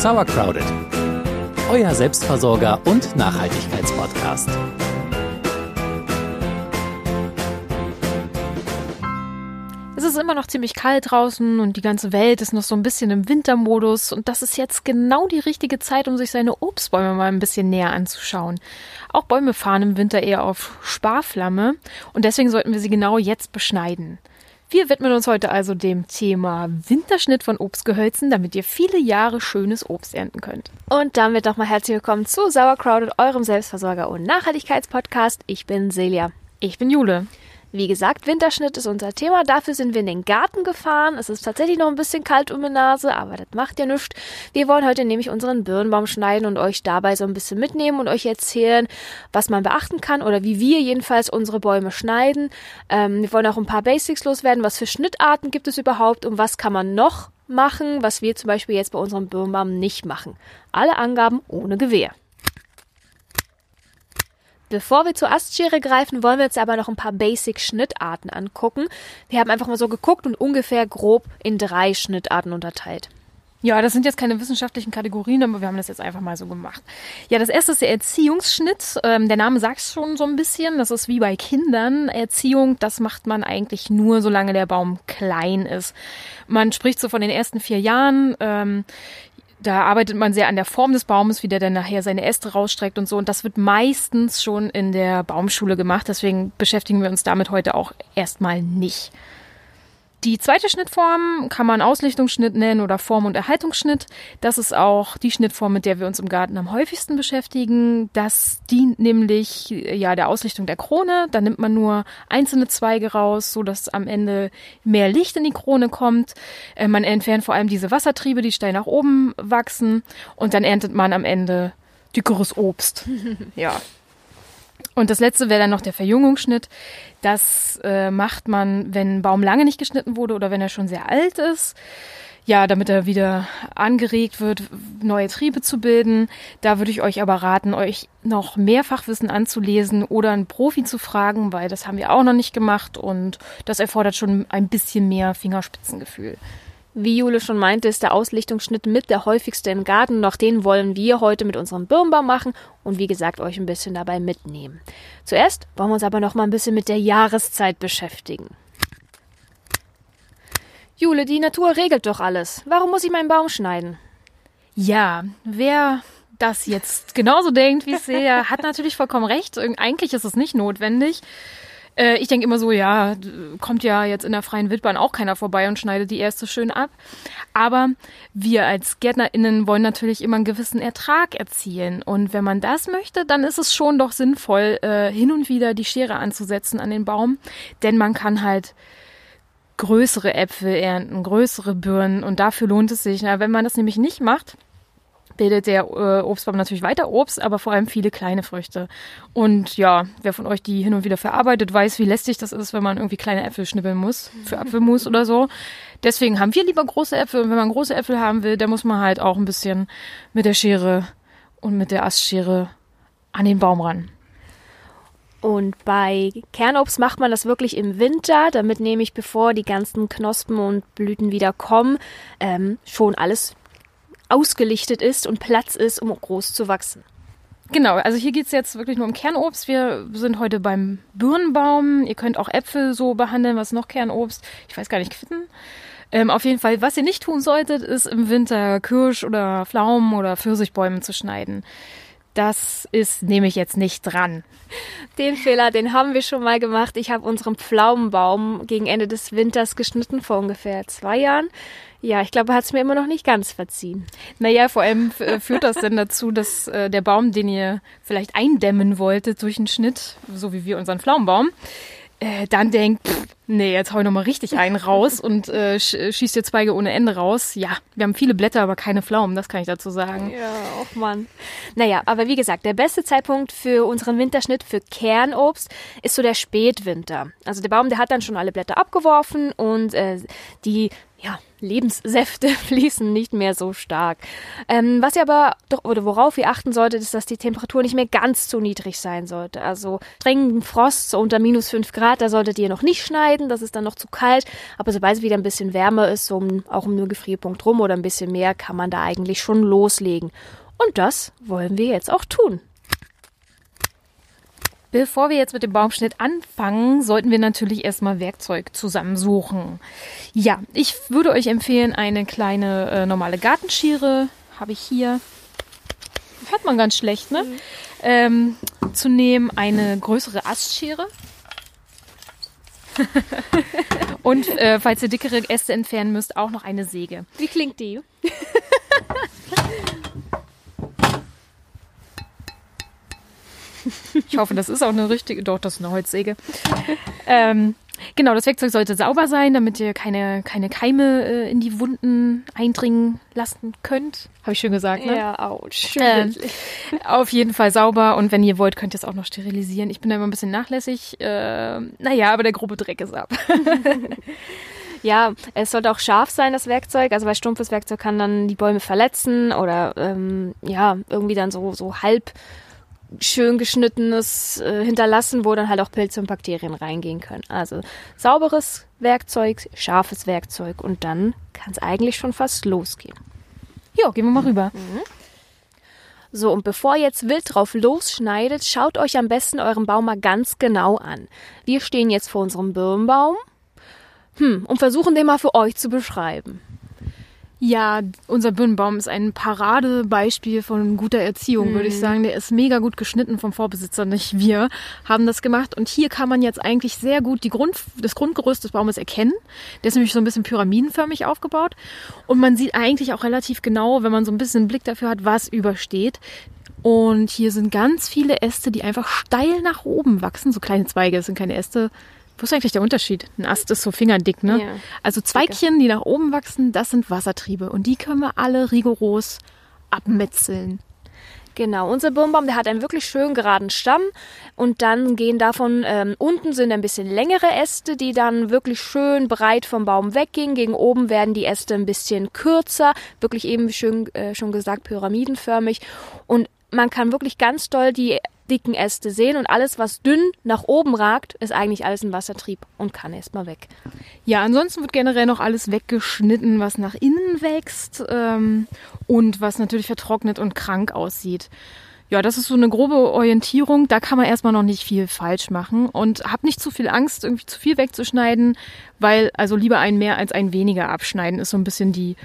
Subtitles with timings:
[0.00, 0.64] Sauercrowded,
[1.70, 4.48] euer Selbstversorger und Nachhaltigkeitspodcast.
[9.96, 12.82] Es ist immer noch ziemlich kalt draußen und die ganze Welt ist noch so ein
[12.82, 17.12] bisschen im Wintermodus und das ist jetzt genau die richtige Zeit, um sich seine Obstbäume
[17.12, 18.58] mal ein bisschen näher anzuschauen.
[19.12, 21.74] Auch Bäume fahren im Winter eher auf Sparflamme
[22.14, 24.18] und deswegen sollten wir sie genau jetzt beschneiden.
[24.72, 29.90] Wir widmen uns heute also dem Thema Winterschnitt von Obstgehölzen, damit ihr viele Jahre schönes
[29.90, 30.70] Obst ernten könnt.
[30.88, 35.42] Und damit nochmal herzlich willkommen zu Sauercrowded, eurem Selbstversorger und Nachhaltigkeitspodcast.
[35.48, 36.30] Ich bin Celia.
[36.60, 37.26] Ich bin Jule.
[37.72, 39.44] Wie gesagt, Winterschnitt ist unser Thema.
[39.44, 41.16] Dafür sind wir in den Garten gefahren.
[41.16, 44.08] Es ist tatsächlich noch ein bisschen kalt um die Nase, aber das macht ja nichts.
[44.52, 48.08] Wir wollen heute nämlich unseren Birnbaum schneiden und euch dabei so ein bisschen mitnehmen und
[48.08, 48.88] euch erzählen,
[49.32, 52.50] was man beachten kann oder wie wir jedenfalls unsere Bäume schneiden.
[52.88, 54.64] Ähm, wir wollen auch ein paar Basics loswerden.
[54.64, 58.48] Was für Schnittarten gibt es überhaupt und was kann man noch machen, was wir zum
[58.48, 60.36] Beispiel jetzt bei unserem Birnbaum nicht machen.
[60.72, 62.10] Alle Angaben ohne Gewehr.
[64.70, 68.86] Bevor wir zur Astschere greifen, wollen wir uns aber noch ein paar Basic-Schnittarten angucken.
[69.28, 73.08] Wir haben einfach mal so geguckt und ungefähr grob in drei Schnittarten unterteilt.
[73.62, 76.46] Ja, das sind jetzt keine wissenschaftlichen Kategorien, aber wir haben das jetzt einfach mal so
[76.46, 76.82] gemacht.
[77.28, 78.98] Ja, das erste ist der Erziehungsschnitt.
[79.04, 80.78] Ähm, der Name sagt es schon so ein bisschen.
[80.78, 82.08] Das ist wie bei Kindern.
[82.08, 85.94] Erziehung, das macht man eigentlich nur, solange der Baum klein ist.
[86.46, 88.34] Man spricht so von den ersten vier Jahren.
[88.40, 88.84] Ähm,
[89.62, 92.52] da arbeitet man sehr an der Form des Baumes, wie der dann nachher seine Äste
[92.52, 93.16] rausstreckt und so.
[93.16, 96.08] Und das wird meistens schon in der Baumschule gemacht.
[96.08, 99.12] Deswegen beschäftigen wir uns damit heute auch erstmal nicht.
[100.24, 104.06] Die zweite Schnittform kann man Auslichtungsschnitt nennen oder Form- und Erhaltungsschnitt.
[104.42, 108.10] Das ist auch die Schnittform, mit der wir uns im Garten am häufigsten beschäftigen.
[108.12, 111.26] Das dient nämlich ja der Auslichtung der Krone.
[111.30, 114.50] Da nimmt man nur einzelne Zweige raus, so dass am Ende
[114.84, 116.34] mehr Licht in die Krone kommt.
[116.76, 120.02] Äh, man entfernt vor allem diese Wassertriebe, die steil nach oben wachsen,
[120.36, 121.72] und dann erntet man am Ende
[122.14, 123.08] dickeres Obst.
[123.56, 123.80] ja.
[125.00, 126.68] Und das letzte wäre dann noch der Verjüngungsschnitt.
[127.22, 130.88] Das äh, macht man, wenn ein Baum lange nicht geschnitten wurde oder wenn er schon
[130.88, 131.74] sehr alt ist.
[132.44, 134.62] Ja, damit er wieder angeregt wird,
[135.02, 136.28] neue Triebe zu bilden.
[136.60, 140.98] Da würde ich euch aber raten, euch noch mehr Fachwissen anzulesen oder einen Profi zu
[140.98, 145.08] fragen, weil das haben wir auch noch nicht gemacht und das erfordert schon ein bisschen
[145.08, 146.36] mehr Fingerspitzengefühl.
[146.92, 150.22] Wie Jule schon meinte, ist der Auslichtungsschnitt mit der häufigste im Garten.
[150.22, 152.52] Doch den wollen wir heute mit unserem Birnbaum machen
[152.82, 154.80] und wie gesagt euch ein bisschen dabei mitnehmen.
[155.24, 158.48] Zuerst wollen wir uns aber noch mal ein bisschen mit der Jahreszeit beschäftigen.
[160.96, 162.62] Jule, die Natur regelt doch alles.
[162.66, 163.96] Warum muss ich meinen Baum schneiden?
[164.74, 166.02] Ja, wer
[166.38, 169.58] das jetzt genauso denkt wie Celia, hat natürlich vollkommen recht.
[169.58, 171.20] Eigentlich ist es nicht notwendig.
[172.00, 173.14] Äh, ich denke immer so, ja,
[173.60, 176.70] kommt ja jetzt in der freien Wildbahn auch keiner vorbei und schneidet die erste schön
[176.70, 176.90] ab.
[177.52, 177.90] Aber
[178.32, 182.02] wir als GärtnerInnen wollen natürlich immer einen gewissen Ertrag erzielen.
[182.02, 185.74] Und wenn man das möchte, dann ist es schon doch sinnvoll, äh, hin und wieder
[185.74, 187.38] die Schere anzusetzen an den Baum.
[187.82, 188.74] Denn man kann halt
[189.76, 193.22] größere Äpfel ernten, größere Birnen und dafür lohnt es sich.
[193.22, 194.56] Na, wenn man das nämlich nicht macht,
[195.40, 198.88] bildet der äh, Obstbaum natürlich weiter Obst, aber vor allem viele kleine Früchte.
[199.32, 202.74] Und ja, wer von euch die hin und wieder verarbeitet, weiß, wie lästig das ist,
[202.74, 205.48] wenn man irgendwie kleine Äpfel schnippeln muss für Apfelmus oder so.
[206.02, 207.40] Deswegen haben wir lieber große Äpfel.
[207.40, 209.88] Und wenn man große Äpfel haben will, dann muss man halt auch ein bisschen
[210.34, 211.08] mit der Schere
[211.62, 212.68] und mit der Astschere
[213.32, 214.10] an den Baum ran.
[215.40, 220.10] Und bei Kernobst macht man das wirklich im Winter, damit nehme ich, bevor die ganzen
[220.10, 221.96] Knospen und Blüten wieder kommen,
[222.40, 223.56] ähm, schon alles
[224.30, 227.04] ausgelichtet ist und Platz ist, um groß zu wachsen.
[227.72, 229.68] Genau, also hier geht es jetzt wirklich nur um Kernobst.
[229.68, 232.04] Wir sind heute beim Birnbaum.
[232.04, 234.44] Ihr könnt auch Äpfel so behandeln, was noch Kernobst.
[234.68, 235.44] Ich weiß gar nicht, Quitten.
[236.12, 240.14] Ähm, auf jeden Fall, was ihr nicht tun solltet, ist im Winter Kirsch oder Pflaumen
[240.14, 241.62] oder Pfirsichbäume zu schneiden.
[242.34, 244.44] Das ist nehme ich jetzt nicht dran.
[245.18, 246.96] Den Fehler, den haben wir schon mal gemacht.
[246.96, 251.48] Ich habe unseren Pflaumenbaum gegen Ende des Winters geschnitten vor ungefähr zwei Jahren.
[252.02, 254.06] Ja, ich glaube, er hat es mir immer noch nicht ganz verziehen.
[254.38, 258.34] Naja, vor allem äh, führt das denn dazu, dass äh, der Baum, den ihr vielleicht
[258.34, 261.50] eindämmen wolltet durch einen Schnitt, so wie wir unseren Pflaumenbaum,
[262.20, 266.36] äh, dann denkt, pff, nee, jetzt hau ich nochmal richtig einen raus und äh, schießt
[266.36, 267.54] dir Zweige ohne Ende raus.
[267.54, 270.30] Ja, wir haben viele Blätter, aber keine Pflaumen, das kann ich dazu sagen.
[270.30, 271.26] Ja, auch Mann.
[271.74, 275.68] Naja, aber wie gesagt, der beste Zeitpunkt für unseren Winterschnitt für Kernobst
[276.02, 277.32] ist so der Spätwinter.
[277.44, 280.18] Also der Baum, der hat dann schon alle Blätter abgeworfen und äh,
[280.64, 280.90] die
[281.22, 284.18] ja, Lebenssäfte fließen nicht mehr so stark.
[284.68, 287.94] Ähm, was ihr aber doch, oder worauf ihr achten solltet, ist, dass die Temperatur nicht
[287.94, 289.62] mehr ganz so niedrig sein sollte.
[289.62, 293.62] Also strengen Frost so unter minus fünf Grad, da solltet ihr noch nicht schneiden, das
[293.62, 294.44] ist dann noch zu kalt.
[294.78, 297.80] Aber sobald es wieder ein bisschen wärmer ist, so um, auch um nur Gefrierpunkt rum
[297.80, 300.30] oder ein bisschen mehr, kann man da eigentlich schon loslegen.
[300.78, 302.60] Und das wollen wir jetzt auch tun.
[304.92, 309.78] Bevor wir jetzt mit dem Baumschnitt anfangen, sollten wir natürlich erstmal Werkzeug zusammensuchen.
[310.32, 314.28] Ja, ich würde euch empfehlen, eine kleine äh, normale Gartenschere,
[314.58, 315.20] habe ich hier,
[316.50, 317.44] hört man ganz schlecht, ne?
[317.44, 317.58] Mhm.
[318.02, 318.56] Ähm,
[318.92, 321.06] zu nehmen, eine größere Astschere.
[324.22, 327.24] Und äh, falls ihr dickere Äste entfernen müsst, auch noch eine Säge.
[327.38, 328.00] Wie klingt die?
[334.14, 336.36] Ich hoffe, das ist auch eine richtige, doch, das ist eine Holzsäge.
[337.26, 337.74] ähm,
[338.16, 342.44] genau, das Werkzeug sollte sauber sein, damit ihr keine, keine Keime äh, in die Wunden
[342.54, 344.28] eindringen lassen könnt.
[344.42, 345.16] Habe ich schön gesagt, ne?
[345.16, 345.96] Ja, ouch.
[345.96, 346.34] Ähm,
[347.04, 349.90] auf jeden Fall sauber und wenn ihr wollt, könnt ihr es auch noch sterilisieren.
[349.90, 351.20] Ich bin da immer ein bisschen nachlässig.
[351.20, 353.32] Äh, naja, aber der grobe Dreck ist ab.
[355.02, 357.12] Ja, es sollte auch scharf sein, das Werkzeug.
[357.12, 361.72] Also bei stumpfes Werkzeug kann dann die Bäume verletzen oder ähm, ja, irgendwie dann so,
[361.72, 362.32] so halb
[363.18, 367.42] schön geschnittenes äh, hinterlassen, wo dann halt auch Pilze und Bakterien reingehen können.
[367.48, 367.80] Also
[368.16, 373.16] sauberes Werkzeug, scharfes Werkzeug und dann kann es eigentlich schon fast losgehen.
[373.94, 374.70] Ja, gehen wir mal rüber.
[374.72, 375.00] Mhm.
[376.32, 380.18] So, und bevor ihr jetzt wild drauf losschneidet, schaut euch am besten euren Baum mal
[380.18, 381.26] ganz genau an.
[381.64, 383.36] Wir stehen jetzt vor unserem Birnbaum
[384.36, 386.60] hm, und versuchen den mal für euch zu beschreiben.
[387.62, 391.74] Ja, unser Birnenbaum ist ein Paradebeispiel von guter Erziehung, mhm.
[391.74, 392.00] würde ich mhm.
[392.00, 392.22] sagen.
[392.22, 394.70] Der ist mega gut geschnitten vom Vorbesitzer, nicht wir
[395.04, 395.76] haben das gemacht.
[395.76, 399.34] Und hier kann man jetzt eigentlich sehr gut die Grund, das Grundgerüst des Baumes erkennen.
[399.84, 401.76] Der ist nämlich so ein bisschen pyramidenförmig aufgebaut.
[402.26, 405.10] Und man sieht eigentlich auch relativ genau, wenn man so ein bisschen einen Blick dafür
[405.10, 406.18] hat, was übersteht.
[406.80, 410.50] Und hier sind ganz viele Äste, die einfach steil nach oben wachsen.
[410.50, 411.90] So kleine Zweige, das sind keine Äste,
[412.40, 413.26] wo ist eigentlich der Unterschied?
[413.38, 414.60] Ein Ast ist so fingerdick, ne?
[414.60, 414.66] Ja.
[415.02, 419.38] Also Zweigchen, die nach oben wachsen, das sind Wassertriebe und die können wir alle rigoros
[419.90, 420.80] abmetzeln.
[421.56, 424.00] Genau, unser Birnbaum, der hat einen wirklich schön geraden Stamm
[424.54, 429.28] und dann gehen davon ähm, unten sind ein bisschen längere Äste, die dann wirklich schön
[429.28, 430.54] breit vom Baum weggehen.
[430.54, 434.84] Gegen oben werden die Äste ein bisschen kürzer, wirklich eben wie schön äh, schon gesagt
[434.84, 435.80] pyramidenförmig
[436.26, 438.18] und man kann wirklich ganz doll die
[438.50, 442.58] dicken Äste sehen und alles, was dünn nach oben ragt, ist eigentlich alles ein Wassertrieb
[442.78, 443.68] und kann erstmal weg.
[444.24, 448.66] Ja, ansonsten wird generell noch alles weggeschnitten, was nach innen wächst ähm,
[449.06, 451.48] und was natürlich vertrocknet und krank aussieht.
[452.10, 453.86] Ja, das ist so eine grobe Orientierung.
[453.86, 457.22] Da kann man erstmal noch nicht viel falsch machen und hab nicht zu viel Angst,
[457.22, 458.58] irgendwie zu viel wegzuschneiden,
[458.98, 462.16] weil also lieber ein mehr als ein weniger abschneiden ist so ein bisschen die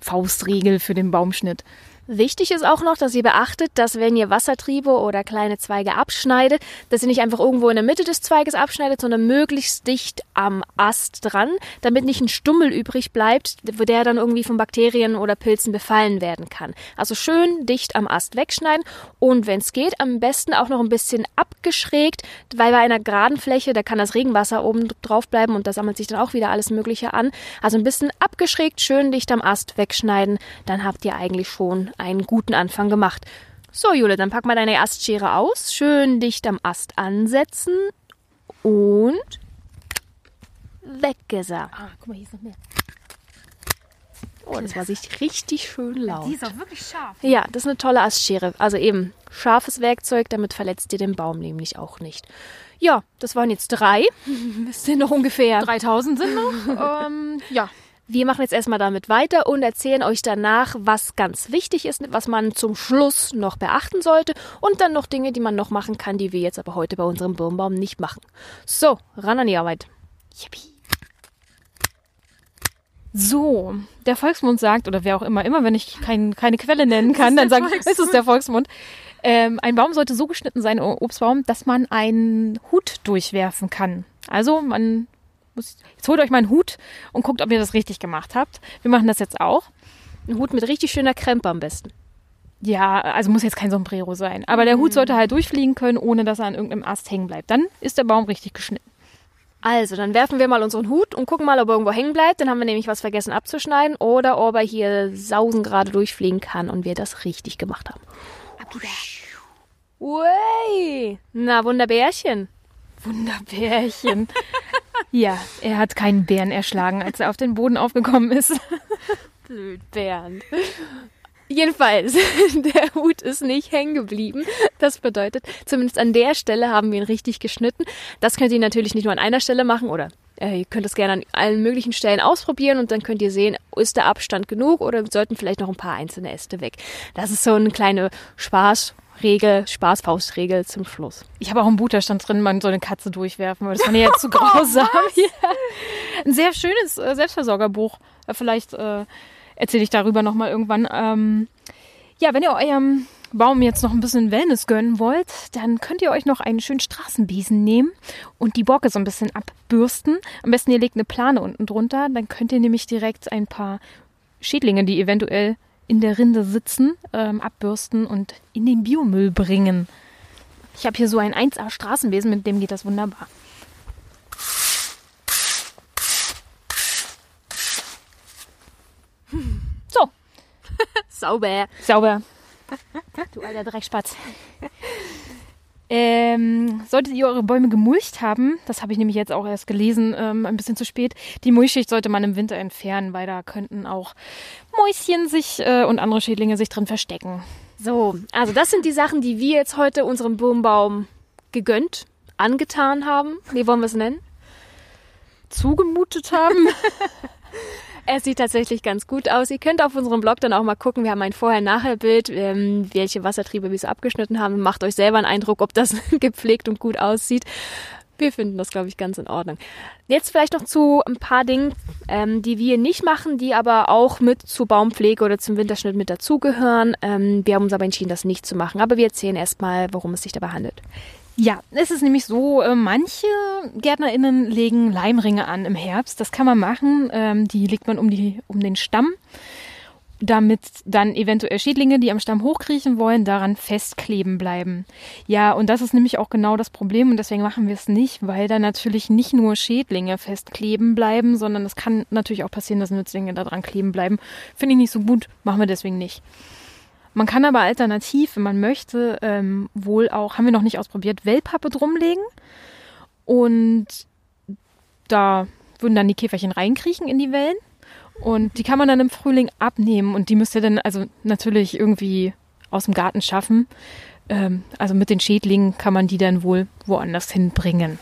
[0.00, 1.64] Faustregel für den Baumschnitt.
[2.08, 6.60] Wichtig ist auch noch, dass ihr beachtet, dass wenn ihr Wassertriebe oder kleine Zweige abschneidet,
[6.88, 10.64] dass ihr nicht einfach irgendwo in der Mitte des Zweiges abschneidet, sondern möglichst dicht am
[10.76, 11.50] Ast dran,
[11.80, 16.48] damit nicht ein Stummel übrig bleibt, der dann irgendwie von Bakterien oder Pilzen befallen werden
[16.48, 16.74] kann.
[16.96, 18.84] Also schön dicht am Ast wegschneiden
[19.20, 22.22] und wenn es geht, am besten auch noch ein bisschen abgeschrägt,
[22.56, 25.98] weil bei einer geraden Fläche, da kann das Regenwasser oben drauf bleiben und da sammelt
[25.98, 27.30] sich dann auch wieder alles Mögliche an.
[27.60, 32.24] Also ein bisschen abgeschrägt, schön dicht am Ast wegschneiden, dann habt ihr eigentlich schon einen
[32.24, 33.24] guten Anfang gemacht.
[33.70, 37.74] So, Jule, dann pack mal deine Astschere aus, schön dicht am Ast ansetzen
[38.62, 39.40] und
[40.82, 41.74] weggesagt.
[41.76, 42.54] Ah, guck mal, hier ist noch mehr.
[44.44, 46.26] Oh, das war sich richtig schön laut.
[46.26, 47.16] Die ist auch wirklich scharf.
[47.22, 48.54] Ja, das ist eine tolle Astschere.
[48.58, 52.26] Also eben scharfes Werkzeug, damit verletzt ihr den Baum nämlich auch nicht.
[52.78, 54.04] Ja, das waren jetzt drei.
[54.66, 57.06] Das sind noch ungefähr 3000 sind noch.
[57.06, 57.70] ähm, ja,
[58.12, 62.28] wir machen jetzt erstmal damit weiter und erzählen euch danach, was ganz wichtig ist, was
[62.28, 66.18] man zum Schluss noch beachten sollte und dann noch Dinge, die man noch machen kann,
[66.18, 68.20] die wir jetzt aber heute bei unserem Birnbaum nicht machen.
[68.66, 69.86] So, ran an die Arbeit.
[70.34, 70.72] Yippie.
[73.14, 73.74] So,
[74.06, 77.36] der Volksmund sagt, oder wer auch immer, immer wenn ich kein, keine Quelle nennen kann,
[77.36, 78.68] dann sagt, ist es der Volksmund.
[79.22, 84.04] Ähm, ein Baum sollte so geschnitten sein, Obstbaum, dass man einen Hut durchwerfen kann.
[84.28, 85.06] Also man
[85.54, 86.78] muss, jetzt holt euch mal einen Hut
[87.12, 88.60] und guckt, ob ihr das richtig gemacht habt.
[88.82, 89.64] Wir machen das jetzt auch.
[90.28, 91.92] Ein Hut mit richtig schöner Krempe am besten.
[92.60, 94.44] Ja, also muss jetzt kein Sombrero sein.
[94.46, 94.94] Aber der Hut mhm.
[94.94, 97.50] sollte halt durchfliegen können, ohne dass er an irgendeinem Ast hängen bleibt.
[97.50, 98.88] Dann ist der Baum richtig geschnitten.
[99.60, 102.40] Also, dann werfen wir mal unseren Hut und gucken mal, ob er irgendwo hängen bleibt.
[102.40, 106.68] Dann haben wir nämlich was vergessen abzuschneiden oder ob er hier sausen gerade durchfliegen kann
[106.68, 108.00] und wir das richtig gemacht haben.
[110.00, 112.48] Ui, na Wunderbärchen.
[113.04, 114.28] Wunderbärchen.
[115.10, 118.52] Ja, er hat keinen Bären erschlagen, als er auf den Boden aufgekommen ist.
[119.46, 120.42] Blöd, Bernd.
[121.48, 122.14] Jedenfalls,
[122.54, 124.44] der Hut ist nicht hängen geblieben.
[124.78, 127.84] Das bedeutet, zumindest an der Stelle haben wir ihn richtig geschnitten.
[128.20, 130.08] Das könnt ihr natürlich nicht nur an einer Stelle machen oder
[130.40, 133.56] äh, ihr könnt es gerne an allen möglichen Stellen ausprobieren und dann könnt ihr sehen,
[133.76, 136.74] ist der Abstand genug oder sollten vielleicht noch ein paar einzelne Äste weg.
[137.14, 138.10] Das ist so eine kleine
[139.16, 141.24] Spaßregel, Spaßfaustregel zum Schluss.
[141.38, 143.84] Ich habe auch im Buch, da stand drin, man soll eine Katze durchwerfen, weil das
[143.84, 144.88] war mir jetzt zu grausam.
[145.14, 145.48] ja.
[146.24, 147.98] Ein sehr schönes äh, Selbstversorgerbuch.
[148.26, 149.04] Äh, vielleicht äh,
[149.56, 150.88] erzähle ich darüber nochmal irgendwann.
[150.92, 151.48] Ähm,
[152.18, 156.10] ja, wenn ihr eurem Baum jetzt noch ein bisschen Wellness gönnen wollt, dann könnt ihr
[156.10, 157.90] euch noch einen schönen Straßenbesen nehmen
[158.38, 160.18] und die Borke so ein bisschen abbürsten.
[160.42, 163.80] Am besten ihr legt eine Plane unten drunter, dann könnt ihr nämlich direkt ein paar
[164.40, 169.88] Schädlinge, die eventuell in der Rinde sitzen, ähm, abbürsten und in den Biomüll bringen.
[170.74, 173.28] Ich habe hier so einen 1A Straßenbesen, mit dem geht das wunderbar.
[179.88, 180.10] So,
[181.08, 181.66] Sauber.
[181.82, 182.22] sauber.
[183.32, 184.16] Du alter Dreckspatz.
[185.94, 190.14] Ähm, solltet ihr eure Bäume gemulcht haben, das habe ich nämlich jetzt auch erst gelesen,
[190.16, 191.12] ähm, ein bisschen zu spät,
[191.44, 194.14] die Mulchschicht sollte man im Winter entfernen, weil da könnten auch
[194.74, 197.42] Mäuschen sich äh, und andere Schädlinge sich drin verstecken.
[197.78, 201.08] So, also das sind die Sachen, die wir jetzt heute unserem Birnbaum
[201.52, 202.06] gegönnt,
[202.38, 203.36] angetan haben.
[203.52, 204.20] Wie wollen wir es nennen?
[205.50, 206.68] Zugemutet haben.
[208.04, 209.50] Er sieht tatsächlich ganz gut aus.
[209.50, 211.04] Ihr könnt auf unserem Blog dann auch mal gucken.
[211.04, 214.58] Wir haben ein Vorher-Nachher-Bild, ähm, welche Wassertriebe wir so abgeschnitten haben.
[214.60, 217.44] Macht euch selber einen Eindruck, ob das gepflegt und gut aussieht.
[218.18, 219.56] Wir finden das, glaube ich, ganz in Ordnung.
[220.06, 221.74] Jetzt vielleicht noch zu ein paar Dingen,
[222.08, 226.10] ähm, die wir nicht machen, die aber auch mit zur Baumpflege oder zum Winterschnitt mit
[226.10, 226.96] dazugehören.
[227.02, 228.80] Ähm, wir haben uns aber entschieden, das nicht zu machen.
[228.80, 230.82] Aber wir erzählen erstmal, worum es sich dabei handelt.
[231.36, 233.26] Ja, es ist nämlich so, äh, manche
[233.76, 236.20] GärtnerInnen legen Leimringe an im Herbst.
[236.20, 237.10] Das kann man machen.
[237.12, 239.08] Ähm, die legt man um, die, um den Stamm,
[240.20, 244.84] damit dann eventuell Schädlinge, die am Stamm hochkriechen wollen, daran festkleben bleiben.
[245.26, 248.18] Ja, und das ist nämlich auch genau das Problem und deswegen machen wir es nicht,
[248.20, 252.90] weil da natürlich nicht nur Schädlinge festkleben bleiben, sondern es kann natürlich auch passieren, dass
[252.90, 254.18] Nützlinge daran kleben bleiben.
[254.54, 256.22] Finde ich nicht so gut, machen wir deswegen nicht.
[257.14, 261.26] Man kann aber alternativ, wenn man möchte, ähm, wohl auch, haben wir noch nicht ausprobiert,
[261.26, 262.22] Wellpappe drumlegen.
[263.24, 263.86] Und
[265.08, 265.46] da
[265.78, 267.56] würden dann die Käferchen reinkriechen in die Wellen.
[268.20, 270.14] Und die kann man dann im Frühling abnehmen.
[270.14, 272.32] Und die müsst ihr dann also natürlich irgendwie
[272.70, 273.66] aus dem Garten schaffen.
[274.28, 277.98] Ähm, also mit den Schädlingen kann man die dann wohl woanders hinbringen.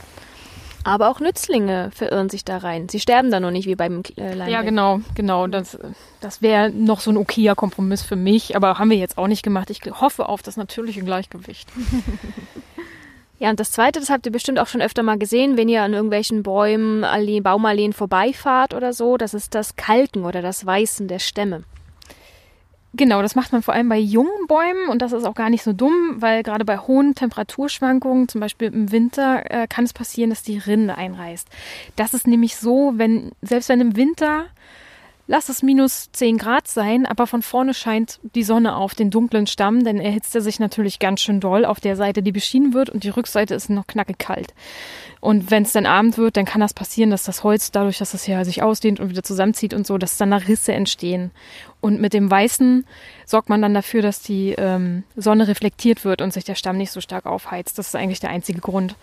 [0.85, 2.89] Aber auch Nützlinge verirren sich da rein.
[2.89, 4.51] Sie sterben da noch nicht wie beim äh.
[4.51, 5.47] Ja, genau, genau.
[5.47, 5.79] Das,
[6.21, 9.43] das wäre noch so ein okayer Kompromiss für mich, aber haben wir jetzt auch nicht
[9.43, 9.71] gemacht.
[9.71, 11.69] Ich hoffe auf das natürliche Gleichgewicht.
[13.41, 15.83] Ja, und das Zweite, das habt ihr bestimmt auch schon öfter mal gesehen, wenn ihr
[15.83, 19.17] an irgendwelchen Bäumen, Alleen, Baumalleen vorbeifahrt oder so.
[19.17, 21.65] Das ist das Kalken oder das Weißen der Stämme.
[22.93, 25.63] Genau, das macht man vor allem bei jungen Bäumen und das ist auch gar nicht
[25.63, 30.31] so dumm, weil gerade bei hohen Temperaturschwankungen, zum Beispiel im Winter, äh, kann es passieren,
[30.31, 31.49] dass die Rinde einreißt.
[31.95, 34.47] Das ist nämlich so, wenn, selbst wenn im Winter,
[35.31, 39.47] lass es minus 10 Grad sein, aber von vorne scheint die Sonne auf den dunklen
[39.47, 42.91] Stamm, dann erhitzt er sich natürlich ganz schön doll auf der Seite, die beschienen wird
[42.91, 44.53] und die Rückseite ist noch knackig kalt.
[45.21, 48.13] Und wenn es dann Abend wird, dann kann das passieren, dass das Holz, dadurch, dass
[48.13, 51.31] es ja sich ausdehnt und wieder zusammenzieht und so, dass dann da Risse entstehen.
[51.81, 52.85] Und mit dem Weißen
[53.25, 56.91] sorgt man dann dafür, dass die ähm, Sonne reflektiert wird und sich der Stamm nicht
[56.91, 57.79] so stark aufheizt.
[57.79, 58.97] Das ist eigentlich der einzige Grund.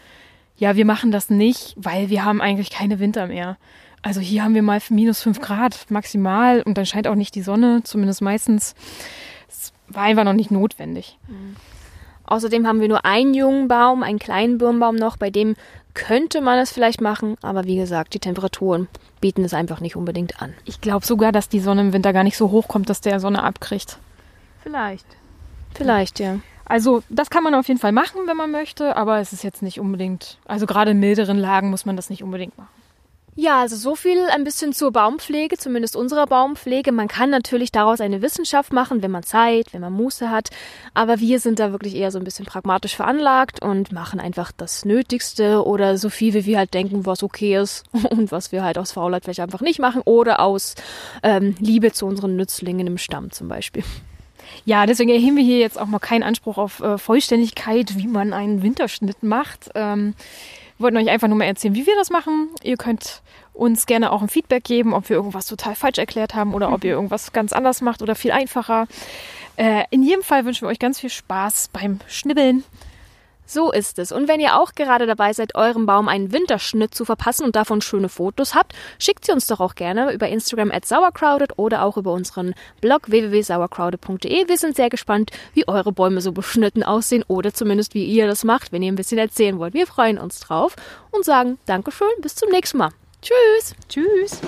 [0.57, 3.55] Ja, wir machen das nicht, weil wir haben eigentlich keine Winter mehr.
[4.01, 7.41] Also hier haben wir mal minus fünf Grad maximal und dann scheint auch nicht die
[7.41, 8.75] Sonne, zumindest meistens.
[9.49, 11.17] Es war einfach noch nicht notwendig.
[12.25, 15.55] Außerdem haben wir nur einen jungen Baum, einen kleinen Birnbaum noch, bei dem
[15.93, 18.87] könnte man es vielleicht machen, aber wie gesagt, die Temperaturen
[19.19, 20.53] bieten es einfach nicht unbedingt an.
[20.65, 23.19] Ich glaube sogar, dass die Sonne im Winter gar nicht so hoch kommt, dass der
[23.19, 23.97] Sonne abkriegt.
[24.61, 25.07] Vielleicht.
[25.73, 26.39] Vielleicht, ja.
[26.65, 29.61] Also das kann man auf jeden Fall machen, wenn man möchte, aber es ist jetzt
[29.61, 32.76] nicht unbedingt, also gerade in milderen Lagen muss man das nicht unbedingt machen.
[33.39, 36.91] Ja, also so viel ein bisschen zur Baumpflege, zumindest unserer Baumpflege.
[36.91, 40.49] Man kann natürlich daraus eine Wissenschaft machen, wenn man Zeit, wenn man Muße hat.
[40.95, 44.85] Aber wir sind da wirklich eher so ein bisschen pragmatisch veranlagt und machen einfach das
[44.85, 48.79] Nötigste oder so viel, wie wir halt denken, was okay ist und was wir halt
[48.79, 50.73] aus Faulheit vielleicht einfach nicht machen oder aus
[51.21, 53.83] ähm, Liebe zu unseren Nützlingen im Stamm zum Beispiel.
[54.65, 58.33] Ja, deswegen erheben wir hier jetzt auch mal keinen Anspruch auf äh, Vollständigkeit, wie man
[58.33, 59.69] einen Winterschnitt macht.
[59.75, 60.15] Ähm,
[60.79, 62.49] wollten euch einfach nur mal erzählen, wie wir das machen.
[62.63, 63.21] Ihr könnt
[63.53, 66.83] uns gerne auch ein Feedback geben, ob wir irgendwas total falsch erklärt haben oder ob
[66.83, 68.87] ihr irgendwas ganz anders macht oder viel einfacher.
[69.55, 72.63] Äh, in jedem Fall wünschen wir euch ganz viel Spaß beim Schnibbeln.
[73.47, 74.11] So ist es.
[74.11, 77.81] Und wenn ihr auch gerade dabei seid, eurem Baum einen Winterschnitt zu verpassen und davon
[77.81, 81.95] schöne Fotos habt, schickt sie uns doch auch gerne über Instagram at sauercrowded oder auch
[81.97, 84.49] über unseren Blog www.sauercrowded.de.
[84.49, 88.43] Wir sind sehr gespannt, wie eure Bäume so beschnitten aussehen oder zumindest wie ihr das
[88.43, 89.73] macht, wenn ihr ein bisschen erzählen wollt.
[89.73, 90.75] Wir freuen uns drauf
[91.11, 92.89] und sagen Dankeschön, bis zum nächsten Mal.
[93.21, 93.75] Tschüss.
[93.87, 94.41] Tschüss.